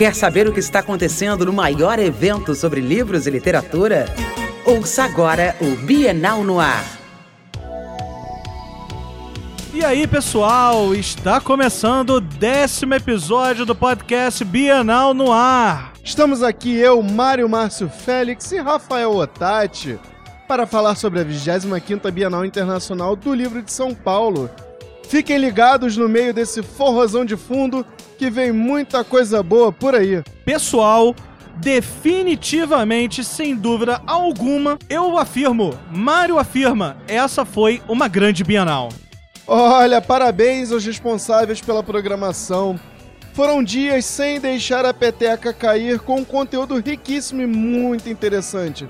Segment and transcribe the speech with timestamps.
[0.00, 4.06] Quer saber o que está acontecendo no maior evento sobre livros e literatura?
[4.64, 6.86] Ouça agora o Bienal no Ar.
[9.74, 15.92] E aí, pessoal, está começando o décimo episódio do podcast Bienal no Ar.
[16.02, 19.98] Estamos aqui, eu, Mário Márcio Félix e Rafael Otati,
[20.48, 24.48] para falar sobre a 25ª Bienal Internacional do Livro de São Paulo.
[25.10, 27.84] Fiquem ligados no meio desse forrozão de fundo
[28.16, 30.22] que vem muita coisa boa por aí.
[30.44, 31.16] Pessoal,
[31.56, 38.90] definitivamente, sem dúvida alguma, eu afirmo, Mário afirma, essa foi uma grande Bienal.
[39.48, 42.78] Olha, parabéns aos responsáveis pela programação.
[43.34, 48.86] Foram dias sem deixar a peteca cair com um conteúdo riquíssimo e muito interessante.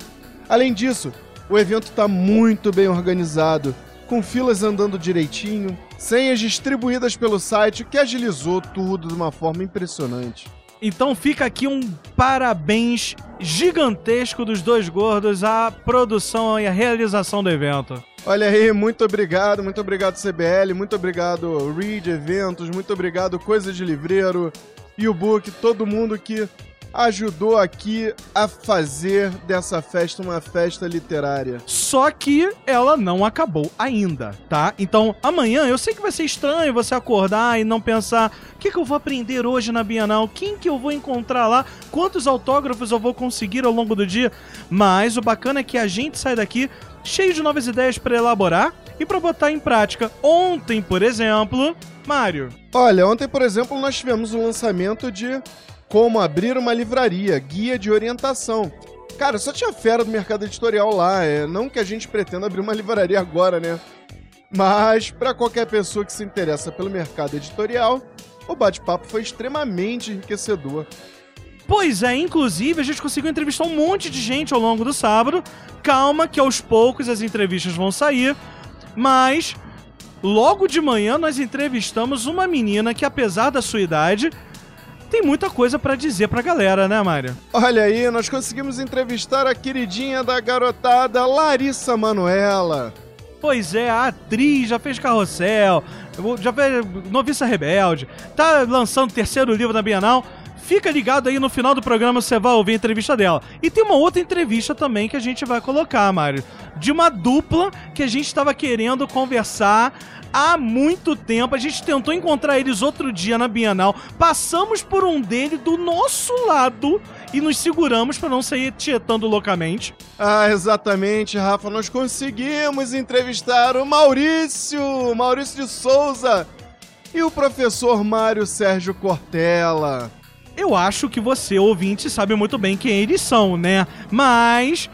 [0.47, 1.15] Além disso,
[1.49, 3.75] o evento está muito bem organizado,
[4.11, 10.49] com filas andando direitinho, senhas distribuídas pelo site que agilizou tudo de uma forma impressionante.
[10.83, 11.81] Então fica aqui um
[12.17, 18.03] parabéns gigantesco dos dois gordos à produção e à realização do evento.
[18.27, 23.85] Olha aí, muito obrigado, muito obrigado CBL, muito obrigado Read Eventos, muito obrigado Coisa de
[23.85, 24.53] Livreiro,
[24.99, 26.49] U-Book, todo mundo que
[26.93, 31.59] ajudou aqui a fazer dessa festa uma festa literária.
[31.67, 34.75] Só que ela não acabou ainda, tá?
[34.79, 38.71] Então, amanhã eu sei que vai ser estranho você acordar e não pensar: o que,
[38.71, 40.29] que eu vou aprender hoje na Bienal?
[40.29, 41.65] Quem que eu vou encontrar lá?
[41.91, 44.33] Quantos autógrafos eu vou conseguir ao longo do dia?
[44.69, 46.71] Mas o bacana é que a gente sai daqui
[47.03, 50.11] cheio de novas ideias para elaborar e para botar em prática.
[50.23, 51.75] Ontem, por exemplo,
[52.07, 52.51] Mário.
[52.75, 55.41] Olha, ontem, por exemplo, nós tivemos o lançamento de
[55.91, 58.73] como abrir uma livraria, guia de orientação.
[59.19, 62.61] Cara, só tinha fera do mercado editorial lá, é não que a gente pretenda abrir
[62.61, 63.79] uma livraria agora, né?
[64.57, 68.01] Mas para qualquer pessoa que se interessa pelo mercado editorial,
[68.49, 70.87] o bate-papo foi extremamente enriquecedor.
[71.67, 75.43] Pois é, inclusive a gente conseguiu entrevistar um monte de gente ao longo do sábado.
[75.83, 78.37] Calma que aos poucos as entrevistas vão sair,
[78.97, 79.57] mas
[80.23, 84.31] logo de manhã nós entrevistamos uma menina que apesar da sua idade,
[85.11, 87.37] tem muita coisa para dizer pra galera, né, Mário?
[87.53, 92.95] Olha aí, nós conseguimos entrevistar a queridinha da garotada, Larissa Manuela.
[93.41, 95.83] Pois é, a atriz já fez Carrossel,
[96.41, 98.07] já fez Noviça Rebelde,
[98.37, 100.25] tá lançando o terceiro livro da Bienal.
[100.71, 103.43] Fica ligado aí no final do programa, você vai ouvir a entrevista dela.
[103.61, 106.45] E tem uma outra entrevista também que a gente vai colocar, Mário.
[106.77, 109.93] De uma dupla que a gente estava querendo conversar
[110.33, 111.57] há muito tempo.
[111.57, 113.97] A gente tentou encontrar eles outro dia na Bienal.
[114.17, 117.03] Passamos por um dele do nosso lado
[117.35, 119.93] e nos seguramos para não sair tietando loucamente.
[120.17, 121.69] Ah, exatamente, Rafa.
[121.69, 124.81] Nós conseguimos entrevistar o Maurício,
[125.17, 126.47] Maurício de Souza
[127.13, 130.20] e o professor Mário Sérgio Cortella.
[130.57, 133.87] Eu acho que você, ouvinte, sabe muito bem quem eles são, né?
[134.11, 134.91] Mas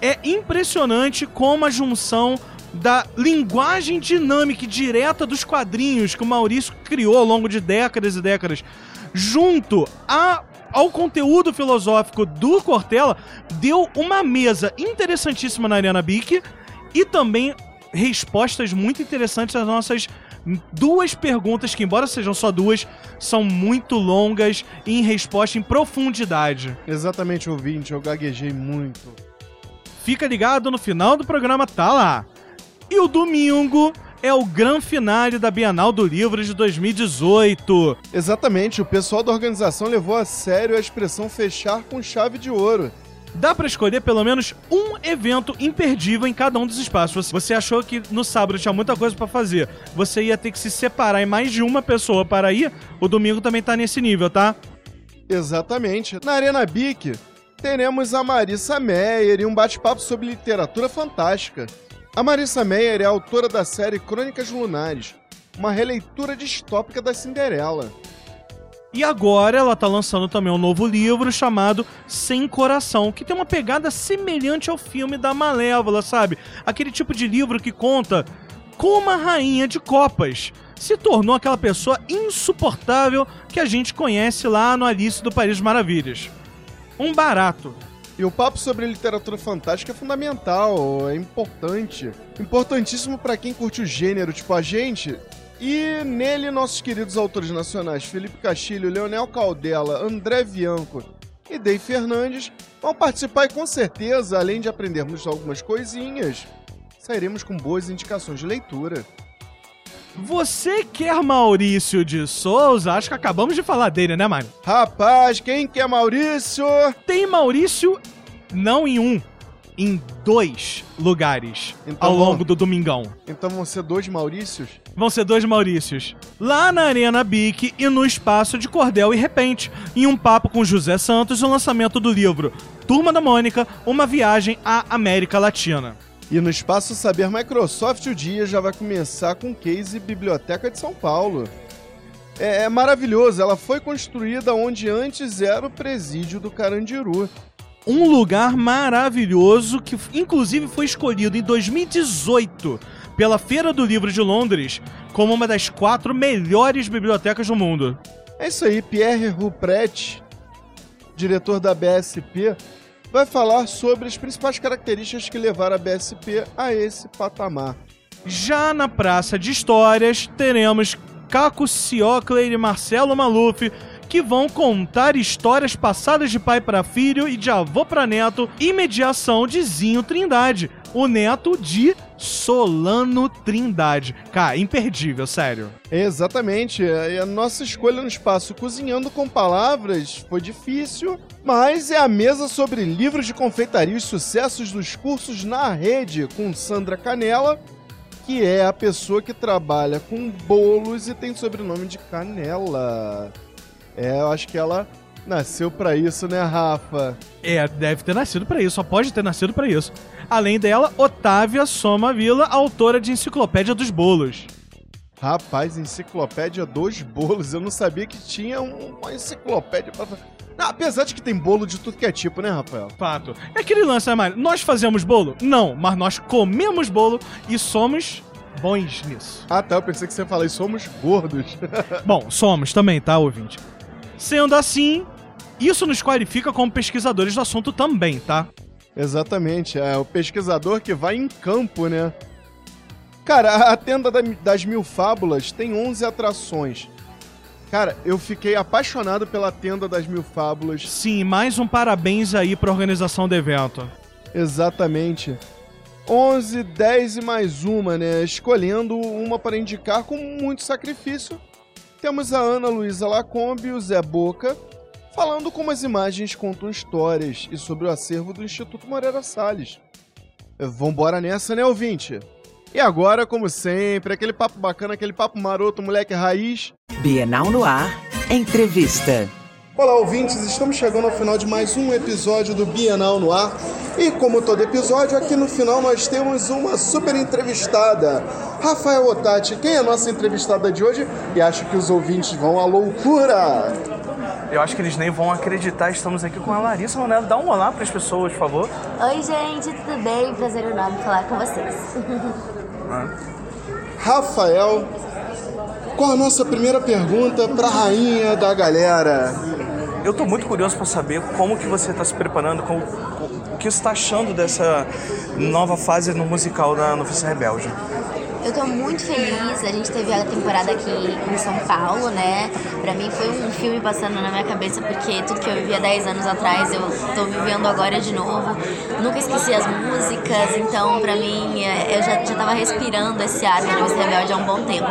[0.00, 2.38] é impressionante como a junção
[2.72, 8.16] da linguagem dinâmica e direta dos quadrinhos que o Maurício criou ao longo de décadas
[8.16, 8.62] e décadas,
[9.12, 13.16] junto a ao conteúdo filosófico do Cortella,
[13.54, 16.40] deu uma mesa interessantíssima na Arena Bic
[16.94, 17.54] e também
[17.92, 20.08] respostas muito interessantes às nossas
[20.72, 22.86] duas perguntas que, embora sejam só duas,
[23.18, 26.76] são muito longas em resposta em profundidade.
[26.86, 29.12] Exatamente, ouvinte, eu gaguejei muito.
[30.04, 32.26] Fica ligado, no final do programa tá lá.
[32.90, 33.92] E o domingo
[34.22, 37.96] é o grande finale da Bienal do Livro de 2018.
[38.12, 42.90] Exatamente, o pessoal da organização levou a sério a expressão fechar com chave de ouro.
[43.34, 47.30] Dá para escolher pelo menos um evento imperdível em cada um dos espaços.
[47.30, 50.70] Você achou que no sábado tinha muita coisa para fazer, você ia ter que se
[50.70, 54.54] separar em mais de uma pessoa para ir, o domingo também tá nesse nível, tá?
[55.28, 56.18] Exatamente.
[56.24, 57.12] Na Arena Bic,
[57.56, 61.66] teremos a Marissa Meyer e um bate-papo sobre literatura fantástica.
[62.16, 65.14] A Marissa Meyer é autora da série Crônicas Lunares,
[65.56, 67.92] uma releitura distópica da Cinderela.
[68.92, 73.46] E agora ela tá lançando também um novo livro chamado Sem Coração, que tem uma
[73.46, 76.36] pegada semelhante ao filme da Malévola, sabe?
[76.66, 78.24] Aquele tipo de livro que conta
[78.76, 84.76] como a rainha de copas se tornou aquela pessoa insuportável que a gente conhece lá
[84.76, 86.28] no Alice do País Maravilhas.
[86.98, 87.72] Um barato.
[88.18, 92.10] E o papo sobre literatura fantástica é fundamental, é importante.
[92.40, 95.16] Importantíssimo para quem curte o gênero, tipo a gente.
[95.60, 101.04] E nele, nossos queridos autores nacionais Felipe Castilho, Leonel Caldela, André Bianco
[101.50, 106.46] e Dei Fernandes vão participar e com certeza, além de aprendermos algumas coisinhas,
[106.98, 109.04] sairemos com boas indicações de leitura.
[110.16, 112.92] Você quer Maurício de Souza?
[112.92, 114.48] Acho que acabamos de falar dele, né, Mário?
[114.64, 116.64] Rapaz, quem quer Maurício?
[117.06, 118.00] Tem Maurício
[118.52, 119.20] não em um,
[119.76, 123.02] em dois lugares Então ao longo do domingão.
[123.26, 124.68] Então vão ser dois Maurícios?
[124.96, 126.14] Vão ser dois Maurícios.
[126.38, 130.64] Lá na Arena Bic e no espaço de Cordel e Repente, em um papo com
[130.64, 132.52] José Santos, o lançamento do livro
[132.86, 135.96] Turma da Mônica, uma viagem à América Latina.
[136.30, 140.78] E no Espaço Saber Microsoft, o dia já vai começar com o case Biblioteca de
[140.78, 141.44] São Paulo.
[142.38, 147.28] É, é maravilhoso, ela foi construída onde antes era o presídio do Carandiru.
[147.86, 152.78] Um lugar maravilhoso que, inclusive, foi escolhido em 2018
[153.16, 154.80] pela Feira do Livro de Londres
[155.12, 157.98] como uma das quatro melhores bibliotecas do mundo.
[158.38, 160.22] É isso aí, Pierre Rupret,
[161.16, 162.56] diretor da BSP,
[163.12, 167.76] vai falar sobre as principais características que levaram a BSP a esse patamar.
[168.24, 170.96] Já na Praça de Histórias, teremos
[171.28, 173.70] Caco Ciocler e Marcelo Maluf,
[174.10, 178.72] que vão contar histórias passadas de pai para filho e de avô para neto e
[178.72, 184.12] mediação de Zinho Trindade, o neto de Solano Trindade.
[184.32, 185.70] Cara, imperdível, sério.
[185.92, 186.82] Exatamente,
[187.22, 192.84] a nossa escolha no espaço Cozinhando com Palavras foi difícil, mas é a mesa sobre
[192.84, 197.60] livros de confeitaria e os sucessos dos cursos na rede com Sandra Canela,
[198.26, 203.32] que é a pessoa que trabalha com bolos e tem sobrenome de Canela.
[203.96, 204.86] É, eu acho que ela
[205.26, 207.16] nasceu pra isso, né, Rafa?
[207.42, 209.92] É, deve ter nascido pra isso, só pode ter nascido pra isso.
[210.28, 214.46] Além dela, Otávia Soma Vila, autora de Enciclopédia dos Bolos.
[215.20, 217.52] Rapaz, enciclopédia dos bolos.
[217.52, 220.06] Eu não sabia que tinha um- uma enciclopédia pra.
[220.56, 222.88] Ah, apesar de que tem bolo de tudo que é tipo, né, Rafael?
[222.98, 223.34] Fato.
[223.54, 224.38] É aquele lance, né, Mário?
[224.38, 225.36] Nós fazemos bolo?
[225.42, 227.20] Não, mas nós comemos bolo
[227.50, 228.22] e somos
[228.62, 229.44] bons nisso.
[229.50, 229.74] Ah, tá.
[229.74, 231.58] Eu pensei que você ia falar, e somos gordos.
[232.06, 233.58] Bom, somos também, tá, ouvinte?
[234.20, 235.06] Sendo assim,
[235.58, 238.46] isso nos qualifica como pesquisadores do assunto também, tá?
[238.94, 239.78] Exatamente.
[239.78, 242.12] É o pesquisador que vai em campo, né?
[243.24, 246.86] Cara, a tenda da- das mil fábulas tem 11 atrações.
[247.70, 250.86] Cara, eu fiquei apaixonado pela tenda das mil fábulas.
[250.90, 253.88] Sim, mais um parabéns aí pra organização do evento.
[254.34, 255.38] Exatamente.
[256.06, 258.22] 11, 10 e mais uma, né?
[258.22, 261.40] Escolhendo uma para indicar com muito sacrifício.
[262.00, 264.56] Temos a Ana Luísa Lacombe e o Zé Boca
[265.14, 269.78] falando como as imagens contam histórias e sobre o acervo do Instituto Moreira Salles.
[270.58, 272.20] Vambora nessa, né, ouvinte?
[272.72, 276.72] E agora, como sempre, aquele papo bacana, aquele papo maroto, moleque raiz.
[277.02, 277.90] Bienal no ar,
[278.30, 279.28] entrevista.
[279.76, 283.52] Olá, ouvintes, estamos chegando ao final de mais um episódio do Bienal no Ar.
[283.96, 288.22] E como todo episódio, aqui no final nós temos uma super entrevistada.
[288.60, 291.06] Rafael Otati, quem é a nossa entrevistada de hoje?
[291.34, 293.72] E acho que os ouvintes vão à loucura.
[294.50, 295.90] Eu acho que eles nem vão acreditar.
[295.90, 297.26] Estamos aqui com a Larissa Monello.
[297.26, 298.68] Dá um olá para as pessoas, por favor.
[299.00, 300.34] Oi, gente, tudo bem?
[300.34, 301.74] Prazer enorme falar com vocês.
[303.98, 304.84] Rafael,
[305.96, 309.49] qual a nossa primeira pergunta para a rainha da galera?
[310.04, 313.56] Eu tô muito curioso para saber como que você está se preparando, com, com- o
[313.58, 314.86] que você está achando dessa
[315.36, 317.68] nova fase no musical da Noviça Rebelde.
[318.42, 322.50] Eu tô muito feliz, a gente teve a temporada aqui em São Paulo, né?
[322.80, 326.06] Pra mim foi um filme passando na minha cabeça, porque tudo que eu vivia 10
[326.06, 326.80] anos atrás eu
[327.14, 328.56] tô vivendo agora de novo.
[329.02, 333.60] Nunca esqueci as músicas, então pra mim é, eu já, já tava respirando esse ar
[333.60, 334.88] da Noviça Rebelde há um bom tempo.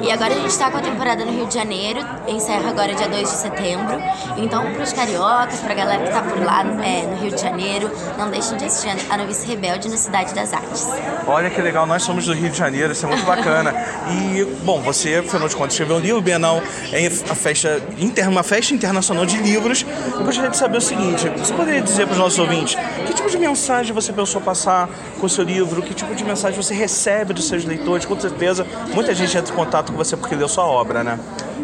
[0.00, 3.08] E agora a gente tá com a temporada no Rio de Janeiro, encerra agora dia
[3.08, 4.00] 2 de setembro.
[4.38, 8.30] Então pros cariocas, pra galera que tá por lá é, no Rio de Janeiro, não
[8.30, 10.88] deixem de assistir a Noviça Rebelde na Cidade das Artes.
[11.26, 13.74] Olha que legal, nós somos do Rio de Janeiro, isso é muito bacana.
[14.10, 18.42] E, bom, você, afinal de contas, escreveu um livro, Bienal é a festa, inter- uma
[18.42, 19.84] festa internacional de livros.
[20.12, 23.28] Eu gostaria de saber o seguinte: você poderia dizer para os nossos ouvintes que tipo
[23.28, 24.88] de mensagem você pensou passar
[25.20, 25.82] com o seu livro?
[25.82, 28.04] Que tipo de mensagem você recebe dos seus leitores?
[28.06, 31.18] Com certeza, muita gente entra em contato com você porque leu sua obra, né?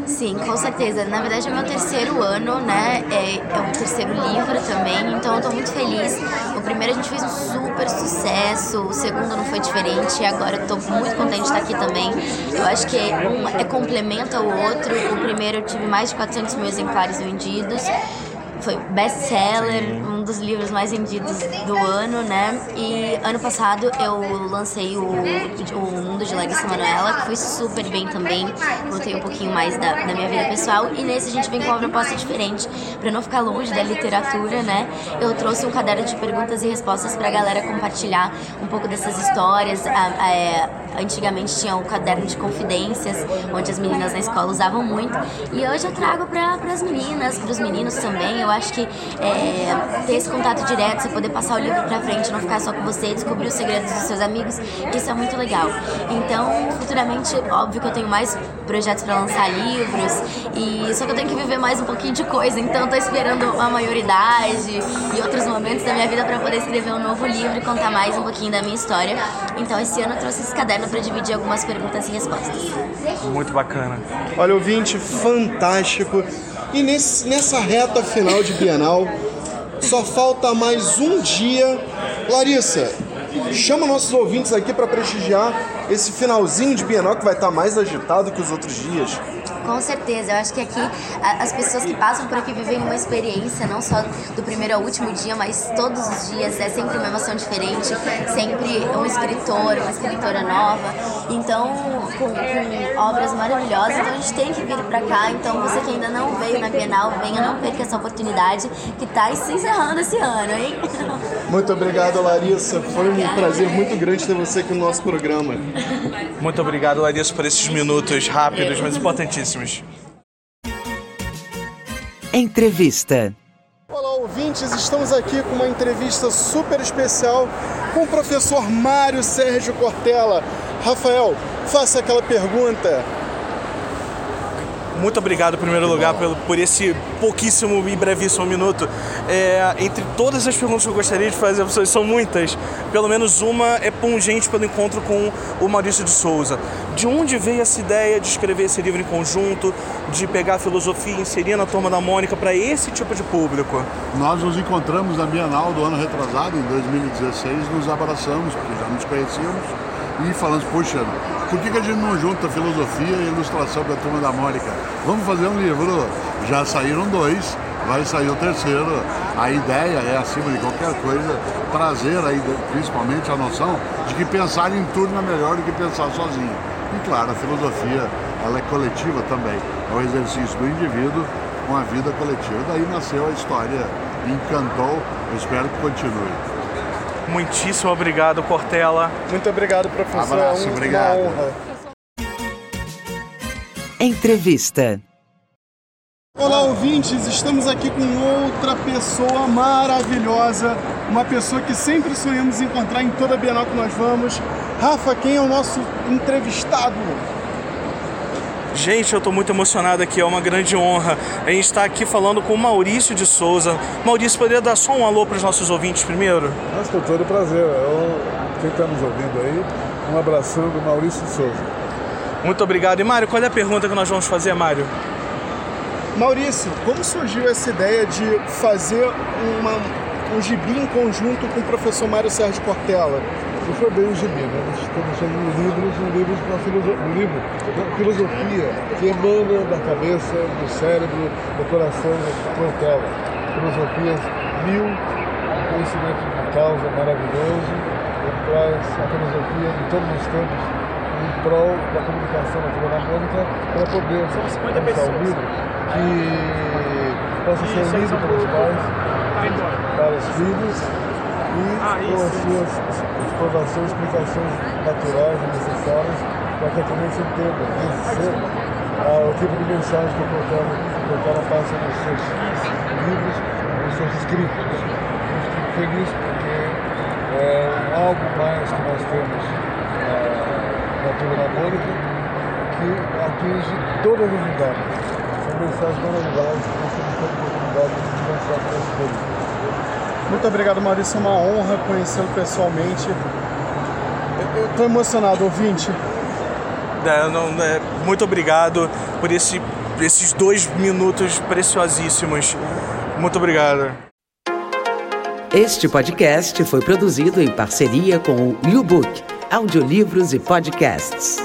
[0.07, 1.05] Sim, com certeza.
[1.05, 3.03] Na verdade é meu terceiro ano, né?
[3.11, 6.19] É, é o terceiro livro também, então eu tô muito feliz.
[6.57, 10.57] O primeiro a gente fez um super sucesso, o segundo não foi diferente, e agora
[10.57, 12.11] eu tô muito contente de estar aqui também.
[12.53, 14.95] Eu acho que um é complemento ao outro.
[15.15, 17.83] O primeiro eu tive mais de 400 mil exemplares vendidos.
[18.64, 22.59] Foi best-seller, um dos livros mais vendidos do ano, né?
[22.75, 28.09] E ano passado eu lancei o, o Mundo de Larissa Manoela, que foi super bem
[28.09, 28.47] também.
[28.90, 30.94] Contei um pouquinho mais da, da minha vida pessoal.
[30.94, 32.66] E nesse a gente vem com uma proposta diferente,
[32.99, 34.88] para não ficar longe da literatura, né?
[35.21, 39.85] Eu trouxe um caderno de perguntas e respostas pra galera compartilhar um pouco dessas histórias.
[39.85, 43.17] É, antigamente tinha o caderno de confidências,
[43.53, 45.15] onde as meninas na escola usavam muito.
[45.53, 48.41] E hoje eu trago para as meninas, para os meninos também.
[48.41, 52.31] Eu acho que é, ter esse contato direto, você poder passar o livro para frente,
[52.31, 55.69] não ficar só com você, descobrir os segredos dos seus amigos, isso é muito legal.
[56.11, 56.49] Então,
[56.79, 60.12] futuramente, óbvio que eu tenho mais projetos para lançar livros,
[60.56, 63.44] e só que eu tenho que viver mais um pouquinho de coisa, então tô esperando
[63.61, 64.80] a maioridade
[65.16, 68.16] e outros momentos da minha vida para poder escrever um novo livro e contar mais
[68.16, 69.16] um pouquinho da minha história.
[69.56, 72.56] Então, esse ano eu trouxe esse caderno para dividir algumas perguntas e respostas.
[73.33, 73.99] Muito bacana.
[74.37, 76.23] Olha, ouvinte, fantástico.
[76.73, 79.06] E nesse, nessa reta final de Bienal,
[79.80, 81.78] só falta mais um dia.
[82.28, 82.92] Larissa,
[83.53, 85.53] chama nossos ouvintes aqui para prestigiar
[85.91, 89.21] esse finalzinho de Bienal que vai estar mais agitado que os outros dias.
[89.66, 90.80] Com certeza, eu acho que aqui
[91.40, 94.02] as pessoas que passam por aqui vivem uma experiência, não só
[94.37, 96.61] do primeiro ao último dia, mas todos os dias.
[96.61, 100.94] É sempre uma emoção diferente, sempre um escritor, uma escritora nova.
[101.30, 101.68] Então,
[102.18, 103.97] com, com obras maravilhosas.
[103.97, 105.30] Então, a gente tem que vir para cá.
[105.30, 108.68] Então, você que ainda não veio na Bienal, venha, não perca essa oportunidade
[108.99, 110.75] que está se encerrando esse ano, hein?
[111.49, 112.80] Muito obrigado, Larissa.
[112.80, 115.54] Foi um prazer muito grande ter você aqui no nosso programa.
[116.40, 119.54] Muito obrigado, Larissa, por esses minutos rápidos, mas importantíssimos.
[122.33, 123.35] Entrevista.
[123.89, 124.73] Olá, ouvintes.
[124.73, 127.49] Estamos aqui com uma entrevista super especial
[127.95, 130.43] com o professor Mário Sérgio Cortella.
[130.83, 133.05] Rafael, faça aquela pergunta.
[135.01, 138.89] Muito obrigado, em primeiro lugar, pelo, por esse pouquíssimo e brevíssimo minuto.
[139.29, 142.57] É, entre todas as perguntas que eu gostaria de fazer, vocês são muitas,
[142.93, 146.59] pelo menos uma é pungente pelo encontro com o Maurício de Souza.
[146.95, 149.75] De onde veio essa ideia de escrever esse livro em conjunto,
[150.13, 153.83] de pegar a filosofia e inserir na Turma da Mônica para esse tipo de público?
[154.19, 159.05] Nós nos encontramos na Bienal do ano retrasado, em 2016, nos abraçamos, porque já nos
[159.05, 159.63] conhecíamos,
[160.21, 160.99] e falamos, puxa,
[161.50, 164.66] por que, que a gente não junta filosofia e ilustração da Turma da Mônica?
[165.04, 166.06] Vamos fazer um livro.
[166.49, 167.56] Já saíram dois,
[167.88, 169.02] vai sair o terceiro.
[169.37, 171.38] A ideia é, acima de qualquer coisa,
[171.73, 172.40] trazer aí,
[172.71, 176.56] principalmente a noção de que pensar em turno é melhor do que pensar sozinho.
[176.94, 178.09] E claro, a filosofia
[178.44, 179.59] ela é coletiva também.
[179.90, 181.25] É o exercício do indivíduo
[181.66, 182.61] com a vida coletiva.
[182.68, 183.87] Daí nasceu a história,
[184.26, 186.54] encantou, eu espero que continue.
[187.28, 189.11] Muitíssimo obrigado, Cortella.
[189.31, 190.35] Muito obrigado, professor.
[190.35, 191.19] Abraço, é uma obrigado.
[191.21, 191.52] honra.
[194.00, 195.00] Entrevista.
[196.37, 197.26] Olá, ouvintes.
[197.26, 200.76] Estamos aqui com outra pessoa maravilhosa,
[201.09, 204.40] uma pessoa que sempre sonhamos encontrar em toda a Bienal que nós vamos.
[204.81, 206.97] Rafa, quem é o nosso entrevistado?
[208.75, 211.16] Gente, eu estou muito emocionado aqui, é uma grande honra.
[211.47, 213.78] A gente está aqui falando com o Maurício de Souza.
[214.04, 216.52] Maurício, poderia dar só um alô para os nossos ouvintes primeiro?
[216.76, 217.61] Mas com todo prazer.
[217.61, 218.21] Eu,
[218.61, 219.64] quem está nos ouvindo aí,
[220.12, 221.62] um abração do Maurício de Souza.
[222.45, 223.00] Muito obrigado.
[223.00, 224.85] E Mário, qual é a pergunta que nós vamos fazer, Mário?
[226.16, 229.04] Maurício, como surgiu essa ideia de fazer
[229.59, 233.21] uma, um gibi em conjunto com o professor Mário Sérgio Cortella?
[233.66, 234.61] Não foi bem o gibi, né?
[234.68, 237.38] Nós estamos chamando livros, um livro para filoso- um livro
[237.76, 238.68] da filosofia
[239.00, 241.25] que emana da cabeça, do cérebro,
[241.56, 242.30] do coração do
[242.61, 243.09] Cortella.
[243.56, 244.21] Filosofias
[244.68, 250.62] mil, um conhecimento de causa maravilhoso, ele traz a filosofia de todos os tempos
[251.25, 253.40] em prol da comunicação da Mônica
[253.73, 255.44] para poder lançar um livro
[255.94, 258.83] que possa ser lido pelos pais,
[259.97, 260.76] para os filhos
[261.54, 261.78] e
[262.11, 262.73] com as suas
[263.35, 264.53] explanações, explicações
[264.87, 266.19] naturais e necessárias
[266.61, 267.64] para que a criança entenda
[269.03, 272.23] ah, o tipo de mensagem que o Cortella, o Cortella passa nos seus
[273.11, 273.37] livros,
[273.85, 274.55] nos seus escritos.
[274.55, 276.55] Eu fico feliz porque
[277.43, 279.45] é algo mais que nós temos
[281.05, 281.93] na da Mônica
[282.79, 282.88] que
[283.21, 285.05] atinge todas as idades.
[285.45, 289.54] São mensagens maravilhosas que nós temos oportunidade de lançar para esse período.
[290.31, 291.16] Muito obrigado, Maurício.
[291.16, 293.09] É uma honra conhecê-lo pessoalmente.
[294.57, 295.90] Eu estou emocionado, ouvinte.
[297.04, 298.90] É, não- é, muito obrigado
[299.21, 299.61] por esse,
[300.00, 302.57] esses dois minutos preciosíssimos.
[303.19, 303.93] Muito obrigado.
[305.52, 311.38] Este podcast foi produzido em parceria com o YouBook, audiolivros e podcasts.